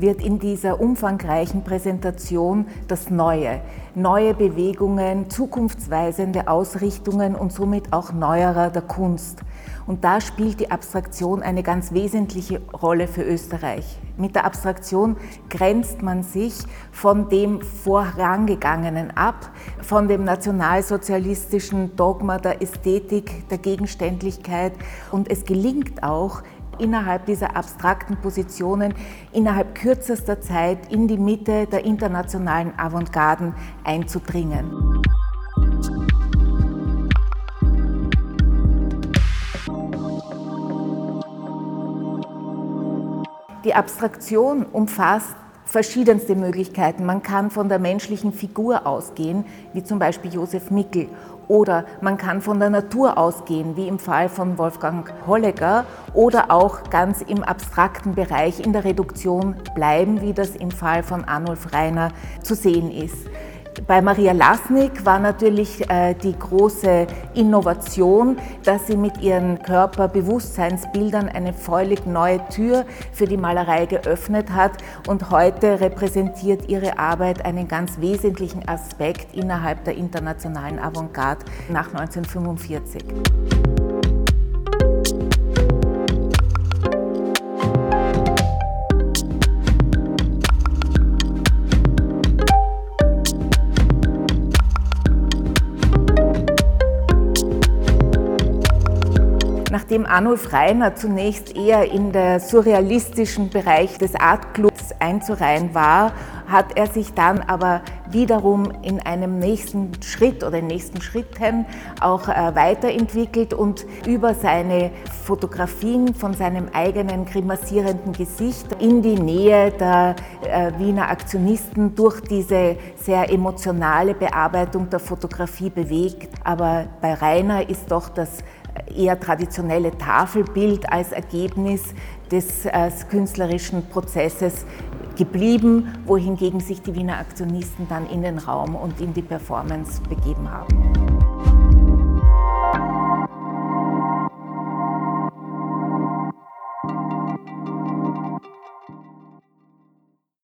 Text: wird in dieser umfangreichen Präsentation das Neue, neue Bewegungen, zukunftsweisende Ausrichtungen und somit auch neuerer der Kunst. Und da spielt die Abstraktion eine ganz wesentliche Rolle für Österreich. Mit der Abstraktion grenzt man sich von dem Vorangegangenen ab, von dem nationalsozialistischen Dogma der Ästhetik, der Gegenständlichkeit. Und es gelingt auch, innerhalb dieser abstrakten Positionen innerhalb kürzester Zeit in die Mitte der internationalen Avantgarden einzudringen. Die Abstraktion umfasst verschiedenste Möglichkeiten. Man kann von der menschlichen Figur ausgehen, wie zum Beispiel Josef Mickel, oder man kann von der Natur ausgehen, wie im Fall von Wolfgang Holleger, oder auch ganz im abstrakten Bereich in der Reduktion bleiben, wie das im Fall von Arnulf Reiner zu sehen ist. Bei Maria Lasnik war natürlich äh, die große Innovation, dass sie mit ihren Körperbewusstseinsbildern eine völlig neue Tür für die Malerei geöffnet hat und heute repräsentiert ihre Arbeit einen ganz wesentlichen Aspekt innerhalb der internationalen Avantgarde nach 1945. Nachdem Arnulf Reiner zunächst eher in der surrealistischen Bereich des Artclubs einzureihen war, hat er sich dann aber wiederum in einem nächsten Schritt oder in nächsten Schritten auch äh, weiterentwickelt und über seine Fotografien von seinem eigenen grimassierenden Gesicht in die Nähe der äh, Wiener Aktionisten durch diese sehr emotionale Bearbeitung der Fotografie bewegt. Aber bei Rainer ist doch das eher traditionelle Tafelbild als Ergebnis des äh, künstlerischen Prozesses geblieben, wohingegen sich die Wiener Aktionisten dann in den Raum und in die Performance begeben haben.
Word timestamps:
wird 0.00 0.20
in 0.22 0.40
dieser 0.40 0.80
umfangreichen 0.80 1.62
Präsentation 1.62 2.66
das 2.88 3.10
Neue, 3.10 3.60
neue 3.94 4.34
Bewegungen, 4.34 5.30
zukunftsweisende 5.30 6.48
Ausrichtungen 6.48 7.36
und 7.36 7.52
somit 7.52 7.92
auch 7.92 8.12
neuerer 8.12 8.70
der 8.70 8.82
Kunst. 8.82 9.42
Und 9.86 10.02
da 10.02 10.20
spielt 10.20 10.58
die 10.58 10.72
Abstraktion 10.72 11.42
eine 11.42 11.62
ganz 11.62 11.92
wesentliche 11.92 12.60
Rolle 12.72 13.06
für 13.06 13.22
Österreich. 13.22 13.98
Mit 14.16 14.34
der 14.34 14.44
Abstraktion 14.44 15.16
grenzt 15.48 16.02
man 16.02 16.24
sich 16.24 16.54
von 16.90 17.28
dem 17.28 17.62
Vorangegangenen 17.62 19.16
ab, 19.16 19.50
von 19.80 20.08
dem 20.08 20.24
nationalsozialistischen 20.24 21.94
Dogma 21.94 22.38
der 22.38 22.60
Ästhetik, 22.60 23.48
der 23.48 23.58
Gegenständlichkeit. 23.58 24.72
Und 25.12 25.30
es 25.30 25.44
gelingt 25.44 26.02
auch, 26.02 26.42
innerhalb 26.78 27.26
dieser 27.26 27.56
abstrakten 27.56 28.16
Positionen 28.16 28.94
innerhalb 29.32 29.74
kürzester 29.74 30.40
Zeit 30.40 30.90
in 30.92 31.08
die 31.08 31.18
Mitte 31.18 31.66
der 31.66 31.84
internationalen 31.84 32.78
Avantgarden 32.78 33.54
einzudringen. 33.84 35.02
Die 43.64 43.74
Abstraktion 43.74 44.64
umfasst 44.64 45.36
verschiedenste 45.68 46.34
Möglichkeiten. 46.34 47.04
Man 47.04 47.22
kann 47.22 47.50
von 47.50 47.68
der 47.68 47.78
menschlichen 47.78 48.32
Figur 48.32 48.86
ausgehen, 48.86 49.44
wie 49.74 49.84
zum 49.84 49.98
Beispiel 49.98 50.32
Josef 50.32 50.70
Mickel, 50.70 51.08
oder 51.46 51.84
man 52.00 52.16
kann 52.16 52.40
von 52.40 52.58
der 52.58 52.70
Natur 52.70 53.18
ausgehen, 53.18 53.76
wie 53.76 53.86
im 53.86 53.98
Fall 53.98 54.30
von 54.30 54.56
Wolfgang 54.56 55.12
Holleger, 55.26 55.84
oder 56.14 56.50
auch 56.50 56.88
ganz 56.88 57.20
im 57.20 57.42
abstrakten 57.42 58.14
Bereich 58.14 58.60
in 58.60 58.72
der 58.72 58.84
Reduktion 58.84 59.56
bleiben, 59.74 60.22
wie 60.22 60.32
das 60.32 60.56
im 60.56 60.70
Fall 60.70 61.02
von 61.02 61.24
Arnulf 61.24 61.72
Reiner 61.72 62.12
zu 62.42 62.54
sehen 62.54 62.90
ist. 62.90 63.28
Bei 63.86 64.02
Maria 64.02 64.32
Lasnik 64.32 65.04
war 65.06 65.18
natürlich 65.18 65.88
äh, 65.88 66.14
die 66.14 66.36
große 66.38 67.06
Innovation, 67.34 68.36
dass 68.64 68.86
sie 68.86 68.96
mit 68.96 69.20
ihren 69.20 69.62
Körperbewusstseinsbildern 69.62 71.28
eine 71.28 71.52
völlig 71.52 72.06
neue 72.06 72.46
Tür 72.48 72.84
für 73.12 73.26
die 73.26 73.36
Malerei 73.36 73.86
geöffnet 73.86 74.50
hat 74.50 74.72
und 75.06 75.30
heute 75.30 75.80
repräsentiert 75.80 76.68
ihre 76.68 76.98
Arbeit 76.98 77.44
einen 77.44 77.68
ganz 77.68 78.00
wesentlichen 78.00 78.66
Aspekt 78.68 79.34
innerhalb 79.34 79.84
der 79.84 79.96
internationalen 79.96 80.78
Avantgarde 80.78 81.44
nach 81.68 81.88
1945. 81.94 83.04
Nachdem 99.88 100.04
Arnulf 100.04 100.52
Reiner 100.52 100.96
zunächst 100.96 101.56
eher 101.56 101.90
in 101.90 102.12
der 102.12 102.40
surrealistischen 102.40 103.48
Bereich 103.48 103.96
des 103.96 104.14
Artclubs 104.14 104.92
einzureihen 104.98 105.74
war, 105.74 106.12
hat 106.46 106.76
er 106.76 106.88
sich 106.88 107.14
dann 107.14 107.40
aber 107.40 107.80
wiederum 108.10 108.70
in 108.82 109.00
einem 109.00 109.38
nächsten 109.38 109.92
Schritt 110.02 110.44
oder 110.44 110.58
in 110.58 110.66
nächsten 110.66 111.00
Schritten 111.00 111.64
auch 112.00 112.28
äh, 112.28 112.54
weiterentwickelt 112.54 113.54
und 113.54 113.86
über 114.06 114.34
seine 114.34 114.90
Fotografien 115.24 116.14
von 116.14 116.34
seinem 116.34 116.68
eigenen 116.72 117.26
grimassierenden 117.26 118.12
Gesicht 118.12 118.66
in 118.80 119.02
die 119.02 119.18
Nähe 119.18 119.70
der 119.72 120.16
äh, 120.42 120.72
Wiener 120.78 121.08
Aktionisten 121.10 121.94
durch 121.94 122.20
diese 122.22 122.76
sehr 122.96 123.30
emotionale 123.30 124.14
Bearbeitung 124.14 124.88
der 124.88 125.00
Fotografie 125.00 125.70
bewegt. 125.70 126.28
Aber 126.44 126.86
bei 127.00 127.14
Rainer 127.14 127.68
ist 127.68 127.90
doch 127.90 128.08
das 128.08 128.38
eher 128.94 129.18
traditionelle 129.18 129.96
Tafelbild 129.96 130.90
als 130.90 131.12
Ergebnis 131.12 131.82
des 132.30 132.66
äh, 132.66 132.90
künstlerischen 133.10 133.88
Prozesses 133.88 134.64
geblieben, 135.16 135.92
wohingegen 136.06 136.60
sich 136.60 136.80
die 136.82 136.94
Wiener 136.94 137.18
Aktionisten 137.18 137.88
dann 137.88 138.08
in 138.08 138.22
den 138.22 138.38
Raum 138.38 138.76
und 138.76 139.00
in 139.00 139.12
die 139.12 139.22
Performance 139.22 140.00
begeben 140.02 140.50
haben. 140.50 141.47